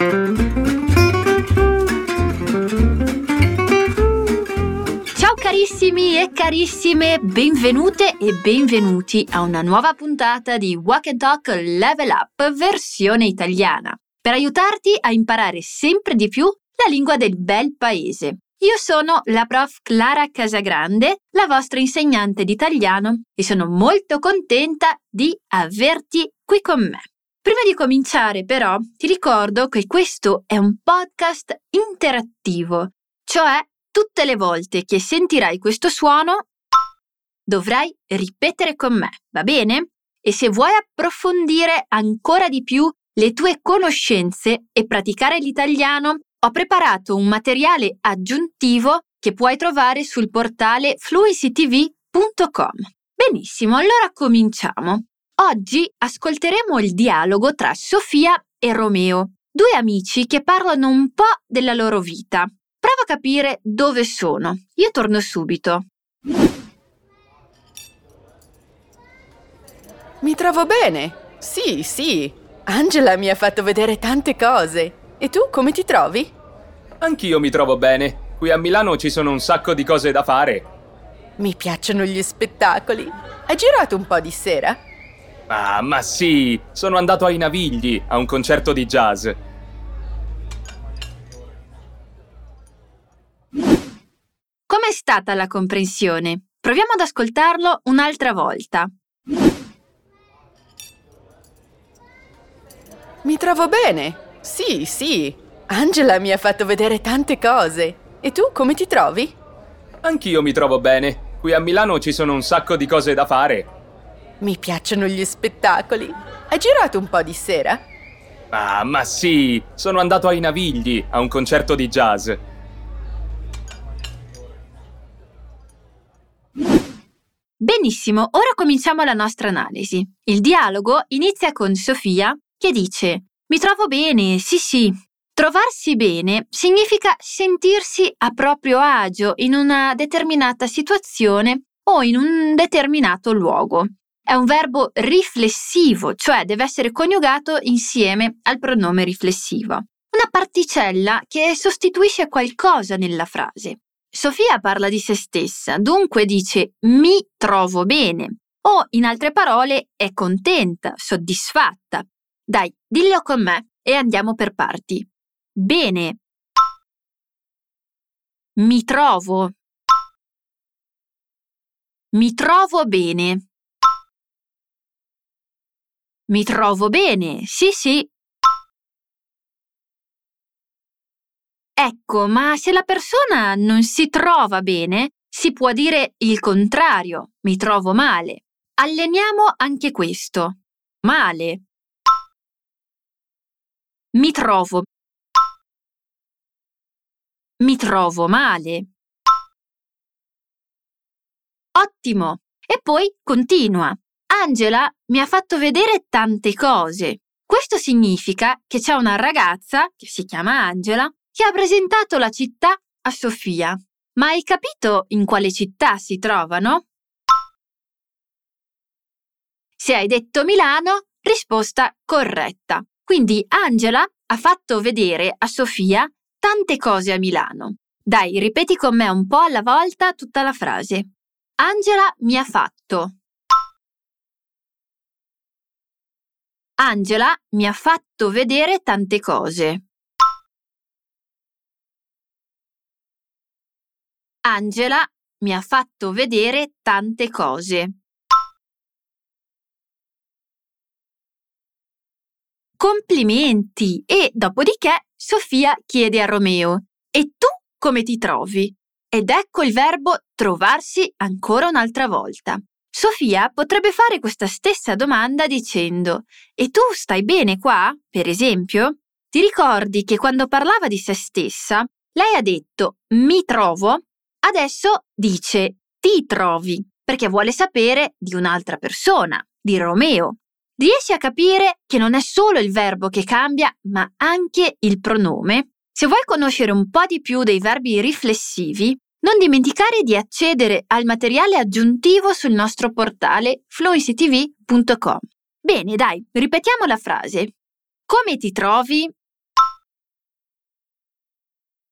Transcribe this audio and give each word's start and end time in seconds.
Ciao 0.00 0.14
carissimi 5.34 6.16
e 6.16 6.30
carissime, 6.32 7.18
benvenute 7.20 8.16
e 8.18 8.32
benvenuti 8.42 9.28
a 9.32 9.42
una 9.42 9.60
nuova 9.60 9.92
puntata 9.92 10.56
di 10.56 10.74
Walk 10.74 11.08
and 11.08 11.18
Talk 11.18 11.48
Level 11.48 12.08
Up 12.08 12.50
versione 12.54 13.26
italiana, 13.26 13.94
per 14.18 14.32
aiutarti 14.32 14.96
a 14.98 15.12
imparare 15.12 15.60
sempre 15.60 16.14
di 16.14 16.28
più 16.28 16.44
la 16.44 16.88
lingua 16.88 17.18
del 17.18 17.36
bel 17.36 17.76
paese. 17.76 18.38
Io 18.60 18.76
sono 18.78 19.20
la 19.24 19.44
prof 19.44 19.80
Clara 19.82 20.30
Casagrande, 20.30 21.18
la 21.32 21.46
vostra 21.46 21.78
insegnante 21.78 22.44
di 22.44 22.52
italiano 22.52 23.24
e 23.34 23.42
sono 23.42 23.66
molto 23.66 24.18
contenta 24.18 24.96
di 25.06 25.38
averti 25.48 26.26
qui 26.42 26.62
con 26.62 26.88
me. 26.88 27.00
Prima 27.50 27.64
di 27.66 27.74
cominciare 27.74 28.44
però 28.44 28.78
ti 28.96 29.08
ricordo 29.08 29.66
che 29.66 29.84
questo 29.84 30.44
è 30.46 30.56
un 30.56 30.76
podcast 30.84 31.62
interattivo, 31.70 32.90
cioè 33.24 33.60
tutte 33.90 34.24
le 34.24 34.36
volte 34.36 34.84
che 34.84 35.00
sentirai 35.00 35.58
questo 35.58 35.88
suono 35.88 36.46
dovrai 37.42 37.92
ripetere 38.06 38.76
con 38.76 38.96
me, 38.96 39.08
va 39.34 39.42
bene? 39.42 39.88
E 40.24 40.32
se 40.32 40.48
vuoi 40.48 40.70
approfondire 40.78 41.86
ancora 41.88 42.48
di 42.48 42.62
più 42.62 42.88
le 43.14 43.32
tue 43.32 43.58
conoscenze 43.60 44.66
e 44.72 44.86
praticare 44.86 45.38
l'italiano, 45.38 46.18
ho 46.38 46.50
preparato 46.52 47.16
un 47.16 47.26
materiale 47.26 47.98
aggiuntivo 48.02 49.00
che 49.18 49.34
puoi 49.34 49.56
trovare 49.56 50.04
sul 50.04 50.30
portale 50.30 50.94
fluicytv.com. 50.98 52.70
Benissimo, 53.12 53.76
allora 53.76 54.08
cominciamo. 54.12 55.09
Oggi 55.42 55.90
ascolteremo 55.96 56.78
il 56.80 56.92
dialogo 56.92 57.54
tra 57.54 57.72
Sofia 57.72 58.34
e 58.58 58.74
Romeo, 58.74 59.36
due 59.50 59.70
amici 59.74 60.26
che 60.26 60.42
parlano 60.42 60.88
un 60.88 61.14
po' 61.14 61.24
della 61.46 61.72
loro 61.72 62.00
vita. 62.00 62.44
Prova 62.78 63.00
a 63.00 63.06
capire 63.06 63.58
dove 63.62 64.04
sono. 64.04 64.54
Io 64.74 64.90
torno 64.90 65.18
subito. 65.20 65.84
Mi 70.20 70.34
trovo 70.34 70.66
bene. 70.66 71.14
Sì, 71.38 71.82
sì. 71.84 72.30
Angela 72.64 73.16
mi 73.16 73.30
ha 73.30 73.34
fatto 73.34 73.62
vedere 73.62 73.98
tante 73.98 74.36
cose. 74.36 74.92
E 75.16 75.30
tu 75.30 75.48
come 75.50 75.72
ti 75.72 75.84
trovi? 75.86 76.30
Anch'io 76.98 77.40
mi 77.40 77.48
trovo 77.48 77.78
bene. 77.78 78.34
Qui 78.36 78.50
a 78.50 78.58
Milano 78.58 78.98
ci 78.98 79.08
sono 79.08 79.30
un 79.30 79.40
sacco 79.40 79.72
di 79.72 79.84
cose 79.84 80.12
da 80.12 80.22
fare. 80.22 80.64
Mi 81.36 81.54
piacciono 81.56 82.04
gli 82.04 82.20
spettacoli. 82.20 83.10
Hai 83.46 83.56
girato 83.56 83.96
un 83.96 84.06
po' 84.06 84.20
di 84.20 84.30
sera? 84.30 84.88
Ah, 85.52 85.82
ma 85.82 86.00
sì, 86.00 86.60
sono 86.70 86.96
andato 86.96 87.24
ai 87.24 87.36
Navigli, 87.36 88.00
a 88.06 88.18
un 88.18 88.24
concerto 88.24 88.72
di 88.72 88.86
jazz. 88.86 89.28
Com'è 93.50 94.92
stata 94.92 95.34
la 95.34 95.48
comprensione? 95.48 96.42
Proviamo 96.60 96.92
ad 96.92 97.00
ascoltarlo 97.00 97.80
un'altra 97.84 98.32
volta. 98.32 98.86
Mi 103.22 103.36
trovo 103.36 103.66
bene. 103.66 104.16
Sì, 104.40 104.84
sì. 104.84 105.34
Angela 105.66 106.20
mi 106.20 106.30
ha 106.30 106.36
fatto 106.36 106.64
vedere 106.64 107.00
tante 107.00 107.38
cose. 107.38 107.96
E 108.20 108.30
tu 108.30 108.50
come 108.52 108.74
ti 108.74 108.86
trovi? 108.86 109.34
Anch'io 110.02 110.42
mi 110.42 110.52
trovo 110.52 110.78
bene. 110.78 111.38
Qui 111.40 111.52
a 111.52 111.58
Milano 111.58 111.98
ci 111.98 112.12
sono 112.12 112.34
un 112.34 112.42
sacco 112.42 112.76
di 112.76 112.86
cose 112.86 113.14
da 113.14 113.26
fare. 113.26 113.78
Mi 114.40 114.56
piacciono 114.58 115.06
gli 115.06 115.24
spettacoli. 115.24 116.12
Hai 116.48 116.58
girato 116.58 116.98
un 116.98 117.08
po' 117.08 117.22
di 117.22 117.32
sera? 117.32 117.78
Ah, 118.50 118.84
ma 118.84 119.04
sì, 119.04 119.62
sono 119.74 120.00
andato 120.00 120.28
ai 120.28 120.40
Navigli, 120.40 121.04
a 121.10 121.20
un 121.20 121.28
concerto 121.28 121.74
di 121.74 121.88
jazz. 121.88 122.30
Benissimo, 127.56 128.26
ora 128.32 128.52
cominciamo 128.54 129.04
la 129.04 129.12
nostra 129.12 129.48
analisi. 129.48 130.04
Il 130.24 130.40
dialogo 130.40 131.04
inizia 131.08 131.52
con 131.52 131.74
Sofia 131.74 132.34
che 132.56 132.72
dice 132.72 133.24
Mi 133.48 133.58
trovo 133.58 133.86
bene, 133.86 134.38
sì 134.38 134.56
sì. 134.56 134.92
Trovarsi 135.34 135.94
bene 135.96 136.46
significa 136.48 137.14
sentirsi 137.18 138.12
a 138.18 138.30
proprio 138.30 138.78
agio 138.78 139.32
in 139.36 139.54
una 139.54 139.94
determinata 139.94 140.66
situazione 140.66 141.64
o 141.90 142.02
in 142.02 142.16
un 142.16 142.54
determinato 142.54 143.32
luogo. 143.32 143.86
È 144.30 144.34
un 144.34 144.44
verbo 144.44 144.92
riflessivo, 144.92 146.14
cioè 146.14 146.44
deve 146.44 146.62
essere 146.62 146.92
coniugato 146.92 147.58
insieme 147.62 148.38
al 148.42 148.60
pronome 148.60 149.02
riflessivo. 149.02 149.72
Una 149.72 150.28
particella 150.30 151.20
che 151.26 151.56
sostituisce 151.56 152.28
qualcosa 152.28 152.94
nella 152.94 153.24
frase. 153.24 153.80
Sofia 154.08 154.60
parla 154.60 154.88
di 154.88 155.00
se 155.00 155.16
stessa, 155.16 155.78
dunque 155.78 156.26
dice 156.26 156.74
mi 156.86 157.18
trovo 157.36 157.84
bene 157.84 158.36
o 158.68 158.86
in 158.90 159.04
altre 159.04 159.32
parole 159.32 159.88
è 159.96 160.12
contenta, 160.12 160.92
soddisfatta. 160.94 162.00
Dai, 162.44 162.72
dillo 162.86 163.22
con 163.22 163.42
me 163.42 163.70
e 163.82 163.94
andiamo 163.94 164.34
per 164.34 164.54
parti. 164.54 165.04
Bene. 165.52 166.18
Mi 168.60 168.84
trovo. 168.84 169.50
Mi 172.10 172.32
trovo 172.32 172.84
bene. 172.84 173.49
Mi 176.30 176.44
trovo 176.44 176.88
bene, 176.88 177.42
sì 177.44 177.70
sì. 177.72 178.08
Ecco, 181.74 182.28
ma 182.28 182.56
se 182.56 182.70
la 182.70 182.82
persona 182.82 183.56
non 183.56 183.82
si 183.82 184.08
trova 184.08 184.62
bene, 184.62 185.14
si 185.28 185.52
può 185.52 185.72
dire 185.72 186.14
il 186.18 186.38
contrario, 186.38 187.32
mi 187.40 187.56
trovo 187.56 187.92
male. 187.94 188.44
Alleniamo 188.74 189.52
anche 189.56 189.90
questo. 189.90 190.58
Male. 191.00 191.62
Mi 194.18 194.30
trovo. 194.30 194.84
Mi 197.64 197.76
trovo 197.76 198.28
male. 198.28 198.86
Ottimo. 201.72 202.38
E 202.66 202.78
poi 202.82 203.16
continua. 203.22 203.92
Angela 204.32 204.88
mi 205.06 205.20
ha 205.20 205.26
fatto 205.26 205.58
vedere 205.58 206.06
tante 206.08 206.54
cose. 206.54 207.22
Questo 207.44 207.76
significa 207.76 208.60
che 208.66 208.78
c'è 208.78 208.94
una 208.94 209.16
ragazza, 209.16 209.88
che 209.96 210.06
si 210.06 210.24
chiama 210.24 210.64
Angela, 210.64 211.12
che 211.32 211.44
ha 211.44 211.50
presentato 211.50 212.16
la 212.16 212.30
città 212.30 212.76
a 213.02 213.10
Sofia. 213.10 213.76
Ma 214.14 214.28
hai 214.28 214.42
capito 214.42 215.06
in 215.08 215.24
quale 215.24 215.52
città 215.52 215.96
si 215.98 216.18
trovano? 216.18 216.86
Se 219.76 219.94
hai 219.94 220.06
detto 220.06 220.44
Milano, 220.44 221.06
risposta 221.20 221.92
corretta. 222.04 222.84
Quindi 223.02 223.44
Angela 223.48 224.06
ha 224.26 224.36
fatto 224.36 224.80
vedere 224.80 225.34
a 225.36 225.46
Sofia 225.48 226.08
tante 226.38 226.76
cose 226.76 227.12
a 227.12 227.18
Milano. 227.18 227.76
Dai, 228.00 228.38
ripeti 228.38 228.76
con 228.76 228.94
me 228.94 229.08
un 229.08 229.26
po' 229.26 229.40
alla 229.40 229.62
volta 229.62 230.12
tutta 230.12 230.42
la 230.42 230.52
frase. 230.52 231.14
Angela 231.56 232.12
mi 232.18 232.36
ha 232.36 232.44
fatto. 232.44 233.19
Angela 236.82 237.36
mi 237.50 237.66
ha 237.66 237.74
fatto 237.74 238.30
vedere 238.30 238.78
tante 238.78 239.20
cose. 239.20 239.84
Angela 244.46 245.06
mi 245.42 245.52
ha 245.52 245.60
fatto 245.60 246.12
vedere 246.12 246.76
tante 246.80 247.28
cose. 247.28 247.98
Complimenti! 252.78 254.02
E 254.06 254.30
dopodiché 254.32 255.04
Sofia 255.14 255.76
chiede 255.84 256.22
a 256.22 256.24
Romeo: 256.24 256.86
E 257.10 257.24
tu 257.36 257.48
come 257.76 258.02
ti 258.02 258.16
trovi? 258.16 258.74
Ed 259.06 259.28
ecco 259.28 259.62
il 259.62 259.74
verbo 259.74 260.16
trovarsi 260.34 261.12
ancora 261.18 261.68
un'altra 261.68 262.08
volta. 262.08 262.58
Sofia 262.90 263.50
potrebbe 263.54 263.92
fare 263.92 264.18
questa 264.18 264.46
stessa 264.46 264.94
domanda 264.94 265.46
dicendo 265.46 266.24
E 266.54 266.70
tu 266.70 266.80
stai 266.92 267.22
bene 267.24 267.58
qua? 267.58 267.94
Per 268.08 268.28
esempio? 268.28 268.98
Ti 269.30 269.40
ricordi 269.40 270.02
che 270.02 270.16
quando 270.16 270.48
parlava 270.48 270.88
di 270.88 270.98
se 270.98 271.14
stessa, 271.14 271.84
lei 272.12 272.34
ha 272.34 272.42
detto 272.42 272.96
mi 273.14 273.44
trovo, 273.44 273.96
adesso 274.40 275.04
dice 275.14 275.76
ti 276.00 276.24
trovi, 276.26 276.84
perché 277.04 277.28
vuole 277.28 277.52
sapere 277.52 278.14
di 278.18 278.34
un'altra 278.34 278.76
persona, 278.76 279.40
di 279.60 279.76
Romeo. 279.78 280.38
Riesci 280.76 281.12
a 281.12 281.18
capire 281.18 281.80
che 281.86 281.98
non 281.98 282.14
è 282.14 282.20
solo 282.20 282.58
il 282.58 282.72
verbo 282.72 283.08
che 283.08 283.22
cambia, 283.22 283.72
ma 283.88 284.10
anche 284.16 284.76
il 284.80 284.98
pronome? 284.98 285.74
Se 285.92 286.06
vuoi 286.06 286.22
conoscere 286.24 286.72
un 286.72 286.88
po' 286.88 287.04
di 287.06 287.20
più 287.20 287.42
dei 287.42 287.58
verbi 287.58 288.00
riflessivi, 288.00 288.98
non 289.20 289.38
dimenticare 289.38 290.02
di 290.02 290.16
accedere 290.16 290.84
al 290.86 291.04
materiale 291.04 291.56
aggiuntivo 291.56 292.32
sul 292.32 292.52
nostro 292.52 292.92
portale 292.92 293.62
fluencytv.com. 293.66 295.18
Bene, 295.60 295.96
dai, 295.96 296.24
ripetiamo 296.30 296.86
la 296.86 296.96
frase. 296.96 297.54
Come 298.04 298.36
ti 298.36 298.50
trovi? 298.52 299.08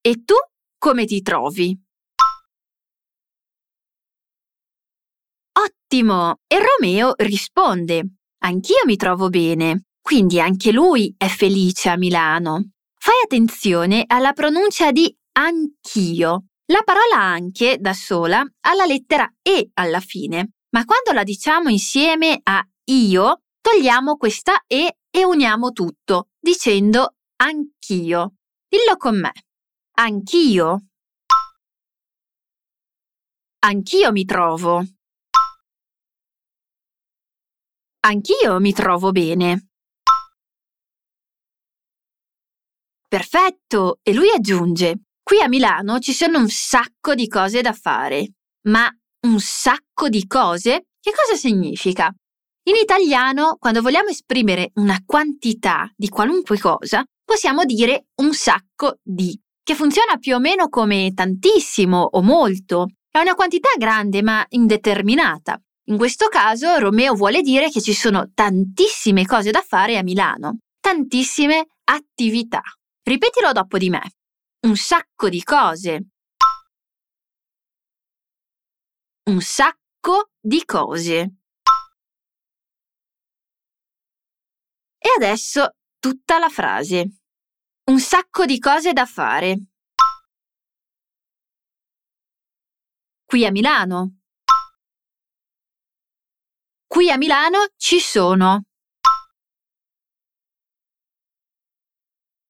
E 0.00 0.24
tu 0.24 0.34
come 0.78 1.04
ti 1.04 1.20
trovi? 1.22 1.76
Ottimo! 5.52 6.36
E 6.46 6.58
Romeo 6.60 7.14
risponde: 7.16 8.14
Anch'io 8.44 8.82
mi 8.86 8.96
trovo 8.96 9.28
bene. 9.28 9.82
Quindi 10.00 10.40
anche 10.40 10.72
lui 10.72 11.14
è 11.18 11.26
felice 11.26 11.90
a 11.90 11.96
Milano. 11.96 12.70
Fai 12.94 13.20
attenzione 13.22 14.04
alla 14.06 14.32
pronuncia 14.32 14.90
di 14.90 15.14
anch'io. 15.32 16.44
La 16.70 16.82
parola 16.84 17.16
anche, 17.16 17.78
da 17.80 17.94
sola, 17.94 18.40
ha 18.40 18.74
la 18.74 18.84
lettera 18.84 19.26
E 19.40 19.70
alla 19.74 20.00
fine, 20.00 20.52
ma 20.70 20.84
quando 20.84 21.12
la 21.12 21.24
diciamo 21.24 21.70
insieme 21.70 22.40
a 22.42 22.62
io, 22.90 23.42
togliamo 23.62 24.16
questa 24.18 24.64
E 24.66 24.98
e 25.10 25.24
uniamo 25.24 25.72
tutto, 25.72 26.28
dicendo 26.38 27.16
anch'io. 27.36 28.34
Dillo 28.68 28.96
con 28.98 29.18
me. 29.18 29.32
Anch'io. 29.96 30.88
Anch'io 33.60 34.12
mi 34.12 34.24
trovo. 34.26 34.84
Anch'io 38.00 38.60
mi 38.60 38.72
trovo 38.74 39.10
bene. 39.10 39.70
Perfetto! 43.08 44.00
E 44.02 44.12
lui 44.12 44.28
aggiunge, 44.30 45.07
qui 45.28 45.42
a 45.42 45.48
Milano 45.48 45.98
ci 45.98 46.14
sono 46.14 46.38
un 46.38 46.48
sacco 46.48 47.14
di 47.14 47.28
cose 47.28 47.60
da 47.60 47.74
fare. 47.74 48.30
Ma 48.68 48.90
un 49.26 49.38
sacco 49.38 50.08
di 50.08 50.26
cose? 50.26 50.86
Che 50.98 51.12
cosa 51.14 51.38
significa? 51.38 52.10
In 52.62 52.76
italiano, 52.76 53.56
quando 53.58 53.82
vogliamo 53.82 54.08
esprimere 54.08 54.70
una 54.76 54.96
quantità 55.04 55.92
di 55.94 56.08
qualunque 56.08 56.58
cosa, 56.58 57.04
possiamo 57.22 57.66
dire 57.66 58.06
un 58.22 58.32
sacco 58.32 59.00
di, 59.02 59.38
che 59.62 59.74
funziona 59.74 60.16
più 60.16 60.34
o 60.34 60.38
meno 60.38 60.70
come 60.70 61.12
tantissimo 61.12 62.08
o 62.10 62.22
molto. 62.22 62.86
È 63.10 63.18
una 63.18 63.34
quantità 63.34 63.68
grande 63.76 64.22
ma 64.22 64.42
indeterminata. 64.48 65.60
In 65.88 65.98
questo 65.98 66.28
caso 66.28 66.78
Romeo 66.78 67.12
vuole 67.12 67.42
dire 67.42 67.68
che 67.68 67.82
ci 67.82 67.92
sono 67.92 68.30
tantissime 68.32 69.26
cose 69.26 69.50
da 69.50 69.60
fare 69.60 69.98
a 69.98 70.02
Milano, 70.02 70.60
tantissime 70.80 71.66
attività. 71.84 72.62
Ripetilo 73.02 73.52
dopo 73.52 73.76
di 73.76 73.90
me. 73.90 74.12
Un 74.60 74.74
sacco 74.76 75.28
di 75.28 75.42
cose. 75.44 76.08
Un 79.30 79.40
sacco 79.40 80.32
di 80.40 80.64
cose. 80.64 81.36
E 84.98 85.08
adesso 85.16 85.76
tutta 86.00 86.38
la 86.40 86.48
frase. 86.48 87.20
Un 87.84 88.00
sacco 88.00 88.46
di 88.46 88.58
cose 88.58 88.92
da 88.92 89.06
fare. 89.06 89.58
Qui 93.24 93.46
a 93.46 93.52
Milano. 93.52 94.22
Qui 96.84 97.10
a 97.10 97.16
Milano 97.16 97.66
ci 97.76 98.00
sono 98.00 98.67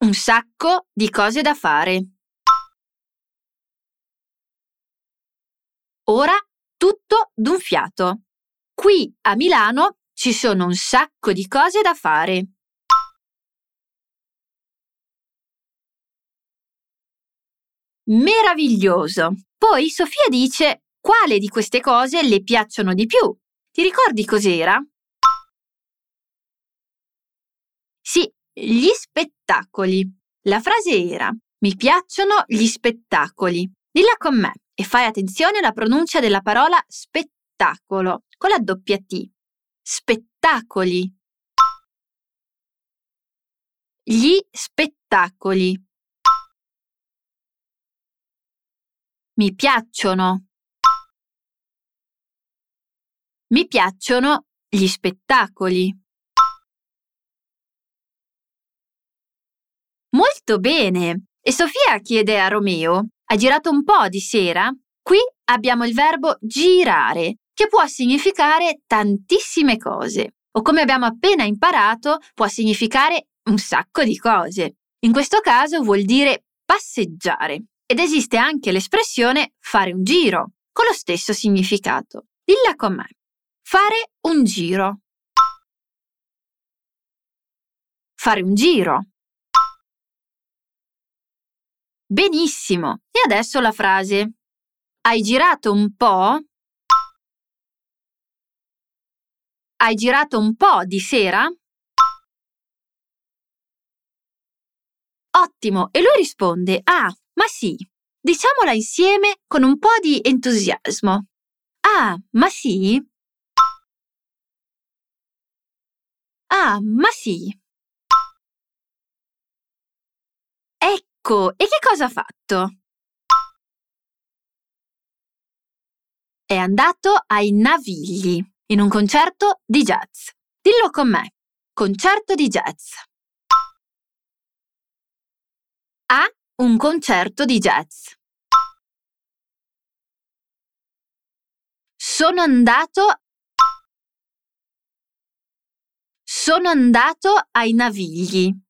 un 0.00 0.12
sacco 0.15 0.87
di 0.93 1.11
cose 1.11 1.43
da 1.43 1.55
fare. 1.55 2.05
Ora 6.05 6.35
tutto 6.77 7.33
d'un 7.35 7.59
fiato. 7.59 8.23
Qui 8.75 9.12
a 9.23 9.35
Milano 9.35 9.99
ci 10.15 10.33
sono 10.33 10.67
un 10.67 10.75
sacco 10.75 11.33
di 11.33 11.47
cose 11.49 11.83
da 11.83 11.95
fare. 11.95 12.47
Meraviglioso! 18.11 19.35
Poi 19.59 19.91
Sofia 19.91 20.29
dice 20.31 20.85
quale 21.00 21.39
di 21.39 21.49
queste 21.49 21.81
cose 21.81 22.23
le 22.23 22.43
piacciono 22.43 22.95
di 22.95 23.06
più 23.06 23.37
ti 23.71 23.83
ricordi 23.83 24.25
cos'era? 24.25 24.81
Sì, 28.00 28.33
gli 28.59 28.89
spettacoli. 28.93 30.07
La 30.43 30.61
frase 30.61 30.91
era 30.91 31.33
Mi 31.61 31.77
piacciono 31.77 32.45
gli 32.47 32.67
spettacoli. 32.67 33.71
Dilla 33.91 34.15
con 34.17 34.39
me 34.39 34.53
e 34.75 34.85
fai 34.85 35.05
attenzione 35.07 35.59
alla 35.59 35.73
pronuncia 35.73 36.21
della 36.21 36.41
parola 36.41 36.83
spettacolo 36.87 38.25
con 38.37 38.51
la 38.51 38.59
doppia 38.59 38.99
T. 38.99 39.29
Spettacoli. 39.81 41.17
Gli 44.03 44.39
spettacoli. 44.51 45.85
Mi 49.35 49.55
piacciono. 49.55 50.47
Mi 53.49 53.67
piacciono 53.67 54.47
gli 54.69 54.87
spettacoli. 54.87 56.08
Molto 60.49 60.67
bene! 60.67 61.25
E 61.43 61.53
Sofia 61.53 62.00
chiede 62.00 62.41
a 62.41 62.49
Romeo, 62.49 63.09
ha 63.27 63.37
girato 63.37 63.69
un 63.69 63.85
po' 63.85 64.09
di 64.09 64.19
sera? 64.19 64.73
Qui 65.03 65.19
abbiamo 65.50 65.85
il 65.85 65.93
verbo 65.93 66.39
girare, 66.41 67.41
che 67.53 67.67
può 67.67 67.87
significare 67.87 68.81
tantissime 68.87 69.77
cose, 69.77 70.37
o 70.53 70.62
come 70.62 70.81
abbiamo 70.81 71.05
appena 71.05 71.45
imparato, 71.45 72.17
può 72.33 72.49
significare 72.49 73.27
un 73.50 73.59
sacco 73.59 74.03
di 74.05 74.17
cose. 74.17 74.77
In 75.00 75.12
questo 75.12 75.41
caso 75.41 75.83
vuol 75.83 76.05
dire 76.05 76.45
passeggiare. 76.65 77.65
Ed 77.85 77.99
esiste 77.99 78.39
anche 78.39 78.73
l'espressione 78.73 79.53
fare 79.59 79.93
un 79.93 80.03
giro, 80.03 80.53
con 80.73 80.87
lo 80.87 80.95
stesso 80.95 81.35
significato. 81.35 82.25
Dilla 82.43 82.75
con 82.75 82.95
me. 82.95 83.09
Fare 83.62 84.12
un 84.29 84.45
giro. 84.45 85.00
Fare 88.15 88.41
un 88.41 88.55
giro. 88.55 89.09
Benissimo. 92.11 93.03
E 93.11 93.21
adesso 93.23 93.61
la 93.61 93.71
frase. 93.71 94.33
Hai 95.03 95.21
girato 95.21 95.73
un 95.73 95.95
po'? 95.95 96.41
Hai 99.77 99.95
girato 99.95 100.39
un 100.39 100.57
po' 100.57 100.85
di 100.87 101.01
sera? 101.01 101.47
Ottimo. 105.37 105.91
E 105.93 106.01
lui 106.01 106.17
risponde, 106.17 106.81
ah, 106.83 107.15
ma 107.35 107.47
sì. 107.47 107.77
Diciamola 108.21 108.73
insieme 108.73 109.41
con 109.47 109.62
un 109.62 109.79
po' 109.79 109.97
di 110.00 110.19
entusiasmo. 110.23 111.27
Ah, 111.81 112.17
ma 112.31 112.49
sì? 112.49 112.99
Ah, 116.47 116.79
ma 116.81 117.11
sì. 117.11 117.55
Ecco, 121.30 121.52
e 121.58 121.66
che 121.66 121.76
cosa 121.87 122.06
ha 122.06 122.08
fatto? 122.08 122.78
È 126.42 126.56
andato 126.56 127.23
ai 127.26 127.52
Navigli, 127.52 128.42
in 128.68 128.80
un 128.80 128.88
concerto 128.88 129.61
di 129.66 129.82
jazz. 129.82 130.30
Dillo 130.58 130.88
con 130.88 131.11
me. 131.11 131.35
Concerto 131.75 132.35
di 132.35 132.49
jazz. 132.49 132.94
A 136.06 136.26
un 136.62 136.78
concerto 136.78 137.44
di 137.44 137.58
jazz. 137.58 138.12
Sono 141.94 142.40
andato 142.40 143.20
Sono 146.25 146.70
andato 146.70 147.49
ai 147.50 147.75
Navigli. 147.75 148.68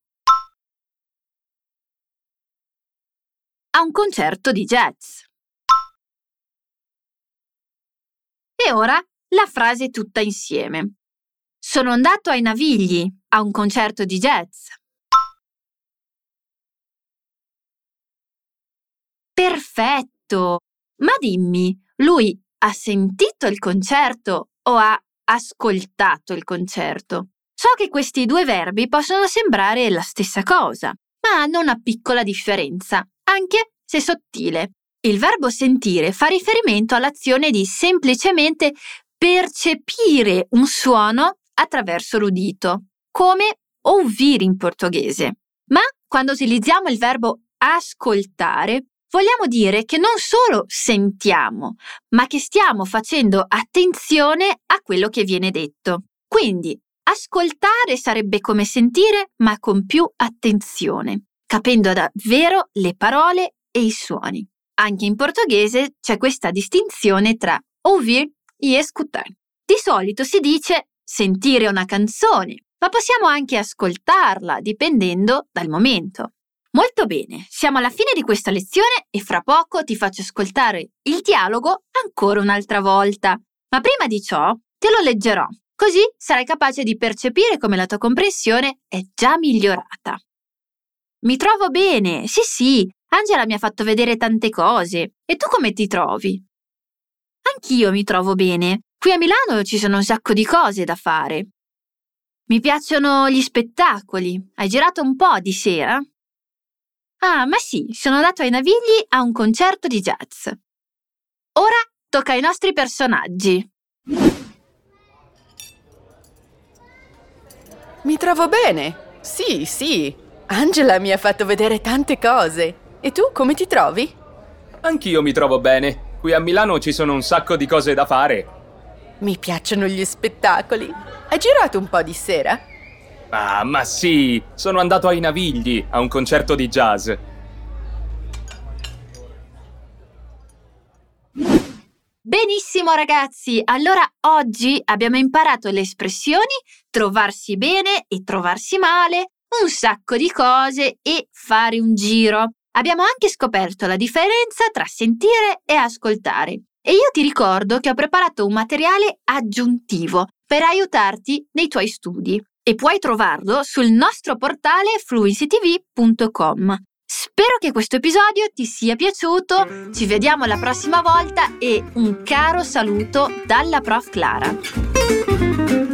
A 3.79 3.83
un 3.83 3.93
concerto 3.93 4.51
di 4.51 4.65
jazz. 4.65 5.21
E 8.57 8.73
ora 8.73 9.01
la 9.37 9.47
frase 9.47 9.91
tutta 9.91 10.21
insieme. 10.21 10.95
Sono 11.61 11.93
andato 11.93 12.31
ai 12.31 12.41
Navigli 12.41 13.09
a 13.29 13.41
un 13.41 13.53
concerto 13.53 14.05
di 14.05 14.19
jazz. 14.19 14.67
Perfetto! 19.33 20.59
Ma 21.03 21.13
dimmi, 21.21 21.81
lui 21.99 22.37
ha 22.65 22.73
sentito 22.73 23.47
il 23.47 23.61
concerto 23.61 24.49
o 24.61 24.77
ha 24.77 25.01
ascoltato 25.27 26.33
il 26.33 26.43
concerto? 26.43 27.29
So 27.55 27.69
che 27.77 27.89
questi 27.89 28.27
due 28.27 28.45
verbi 28.45 28.89
possono 28.89 29.29
sembrare 29.29 29.89
la 29.89 30.03
stessa 30.03 30.43
cosa, 30.43 30.93
ma 31.21 31.41
hanno 31.41 31.61
una 31.61 31.79
piccola 31.81 32.25
differenza, 32.25 33.09
anche 33.39 33.71
se 33.85 34.01
sottile. 34.01 34.73
Il 35.01 35.19
verbo 35.19 35.49
sentire 35.49 36.13
fa 36.13 36.27
riferimento 36.27 36.95
all'azione 36.95 37.51
di 37.51 37.65
semplicemente 37.65 38.73
percepire 39.17 40.47
un 40.51 40.67
suono 40.67 41.39
attraverso 41.55 42.19
l'udito, 42.19 42.85
come 43.11 43.59
ouvir 43.87 44.43
in 44.43 44.57
portoghese. 44.57 45.39
Ma 45.71 45.81
quando 46.07 46.33
utilizziamo 46.33 46.89
il 46.89 46.99
verbo 46.99 47.41
ascoltare, 47.59 48.87
vogliamo 49.11 49.47
dire 49.47 49.85
che 49.85 49.99
non 49.99 50.17
solo 50.17 50.65
sentiamo, 50.67 51.77
ma 52.15 52.27
che 52.27 52.39
stiamo 52.39 52.85
facendo 52.85 53.45
attenzione 53.47 54.61
a 54.67 54.81
quello 54.83 55.09
che 55.09 55.25
viene 55.25 55.51
detto. 55.51 56.03
Quindi, 56.27 56.79
ascoltare 57.05 57.97
sarebbe 57.97 58.41
come 58.41 58.65
sentire, 58.65 59.31
ma 59.43 59.59
con 59.59 59.87
più 59.87 60.09
attenzione, 60.17 61.28
capendo 61.49 61.95
davvero 61.95 62.69
le 62.73 62.95
parole 62.95 63.55
e 63.71 63.81
i 63.81 63.91
suoni. 63.91 64.47
Anche 64.81 65.07
in 65.07 65.17
portoghese 65.17 65.95
c'è 65.99 66.19
questa 66.19 66.51
distinzione 66.51 67.37
tra 67.37 67.59
ouvir 67.87 68.31
e 68.59 68.75
escutar. 68.75 69.27
Di 69.65 69.75
solito 69.77 70.25
si 70.25 70.41
dice 70.41 70.89
sentire 71.03 71.67
una 71.67 71.87
canzone, 71.87 72.67
ma 72.79 72.91
possiamo 72.91 73.27
anche 73.27 73.57
ascoltarla 73.57 74.61
dipendendo 74.61 75.49
dal 75.51 75.69
momento. 75.69 76.35
Molto 76.73 77.07
bene, 77.07 77.47
siamo 77.49 77.79
alla 77.79 77.89
fine 77.89 78.13
di 78.15 78.21
questa 78.21 78.51
lezione 78.51 79.07
e 79.11 79.21
fra 79.21 79.41
poco 79.41 79.83
ti 79.85 79.97
faccio 79.97 80.21
ascoltare 80.21 80.91
il 81.05 81.21
dialogo 81.23 81.85
ancora 82.05 82.41
un'altra 82.41 82.81
volta. 82.81 83.41
Ma 83.71 83.81
prima 83.81 84.07
di 84.07 84.21
ciò 84.21 84.55
te 84.77 84.91
lo 84.91 85.03
leggerò, 85.03 85.47
così 85.75 86.01
sarai 86.15 86.45
capace 86.45 86.83
di 86.83 86.99
percepire 86.99 87.57
come 87.57 87.77
la 87.77 87.87
tua 87.87 87.97
comprensione 87.97 88.81
è 88.87 89.01
già 89.15 89.39
migliorata. 89.39 90.19
Mi 91.29 91.37
trovo 91.37 91.69
bene, 91.69 92.27
sì 92.27 92.41
sì, 92.43 92.91
Angela 93.09 93.45
mi 93.45 93.53
ha 93.53 93.59
fatto 93.59 93.85
vedere 93.85 94.17
tante 94.17 94.49
cose. 94.49 95.13
E 95.27 95.37
tu 95.37 95.47
come 95.51 95.75
ti 95.75 95.87
trovi? 95.87 96.43
Anch'io 97.55 97.91
mi 97.91 98.03
trovo 98.03 98.35
bene. 98.35 98.85
Qui 98.99 99.13
a 99.13 99.19
Milano 99.19 99.63
ci 99.63 99.77
sono 99.77 99.97
un 99.97 100.05
sacco 100.05 100.33
di 100.33 100.47
cose 100.47 100.85
da 100.85 100.95
fare. 100.95 101.49
Mi 102.47 102.61
piacciono 102.61 103.29
gli 103.29 103.43
spettacoli. 103.43 104.43
Hai 104.55 104.69
girato 104.69 105.03
un 105.03 105.17
po' 105.17 105.39
di 105.41 105.53
sera? 105.53 106.01
Ah, 107.19 107.45
ma 107.45 107.59
sì, 107.59 107.89
sono 107.91 108.17
andato 108.17 108.41
ai 108.41 108.49
Navigli 108.49 109.05
a 109.09 109.21
un 109.21 109.33
concerto 109.33 109.87
di 109.87 110.01
jazz. 110.01 110.47
Ora 111.59 111.77
tocca 112.09 112.33
ai 112.33 112.41
nostri 112.41 112.73
personaggi. 112.73 113.71
Mi 118.05 118.17
trovo 118.17 118.49
bene. 118.49 119.19
Sì, 119.21 119.67
sì. 119.67 120.27
Angela 120.51 120.99
mi 120.99 121.13
ha 121.13 121.17
fatto 121.19 121.45
vedere 121.45 121.81
tante 121.81 122.19
cose. 122.19 122.87
E 123.01 123.13
tu 123.13 123.31
come 123.33 123.55
ti 123.55 123.67
trovi? 123.67 124.13
Anch'io 124.81 125.23
mi 125.23 125.33
trovo 125.33 125.61
bene. 125.61 126.17
Qui 126.21 126.33
a 126.33 126.41
Milano 126.41 126.79
ci 126.79 126.93
sono 126.93 127.13
un 127.13 127.23
sacco 127.23 127.57
di 127.57 127.67
cose 127.67 127.95
da 127.95 128.07
fare. 128.07 128.47
Mi 129.19 129.37
piacciono 129.39 129.87
gli 129.87 130.05
spettacoli. 130.05 130.93
Hai 131.29 131.39
girato 131.39 131.79
un 131.79 131.89
po' 131.89 132.03
di 132.03 132.15
sera? 132.15 132.59
Ah, 133.31 133.63
ma 133.65 133.85
sì, 133.85 134.43
sono 134.55 134.81
andato 134.81 135.07
ai 135.09 135.21
Navigli 135.21 135.85
a 135.91 136.01
un 136.01 136.09
concerto 136.09 136.55
di 136.55 136.69
jazz. 136.69 137.11
Benissimo 142.21 142.93
ragazzi, 142.93 143.61
allora 143.65 144.03
oggi 144.21 144.81
abbiamo 144.85 145.17
imparato 145.17 145.71
le 145.71 145.81
espressioni 145.81 146.45
trovarsi 146.91 147.57
bene 147.57 148.05
e 148.07 148.23
trovarsi 148.23 148.77
male, 148.77 149.31
un 149.63 149.69
sacco 149.69 150.17
di 150.17 150.31
cose 150.31 150.99
e 151.03 151.29
fare 151.31 151.81
un 151.81 151.95
giro. 151.95 152.51
Abbiamo 152.77 153.03
anche 153.03 153.29
scoperto 153.29 153.87
la 153.87 153.97
differenza 153.97 154.67
tra 154.73 154.85
sentire 154.87 155.63
e 155.65 155.75
ascoltare. 155.75 156.61
E 156.81 156.93
io 156.93 157.11
ti 157.13 157.23
ricordo 157.23 157.81
che 157.81 157.91
ho 157.91 157.95
preparato 157.95 158.47
un 158.47 158.53
materiale 158.53 159.19
aggiuntivo 159.25 160.27
per 160.47 160.63
aiutarti 160.63 161.47
nei 161.53 161.69
tuoi 161.69 161.89
studi 161.89 162.41
e 162.63 162.75
puoi 162.75 162.99
trovarlo 162.99 163.63
sul 163.63 163.91
nostro 163.91 164.37
portale 164.37 164.91
fluencytv.com. 165.05 166.77
Spero 167.11 167.57
che 167.59 167.73
questo 167.73 167.97
episodio 167.97 168.47
ti 168.53 168.67
sia 168.67 168.95
piaciuto, 168.95 169.91
ci 169.95 170.05
vediamo 170.07 170.45
la 170.45 170.59
prossima 170.59 171.01
volta 171.01 171.57
e 171.59 171.83
un 171.95 172.23
caro 172.23 172.63
saluto 172.63 173.33
dalla 173.47 173.81
prof 173.81 174.11
Clara. 174.11 175.88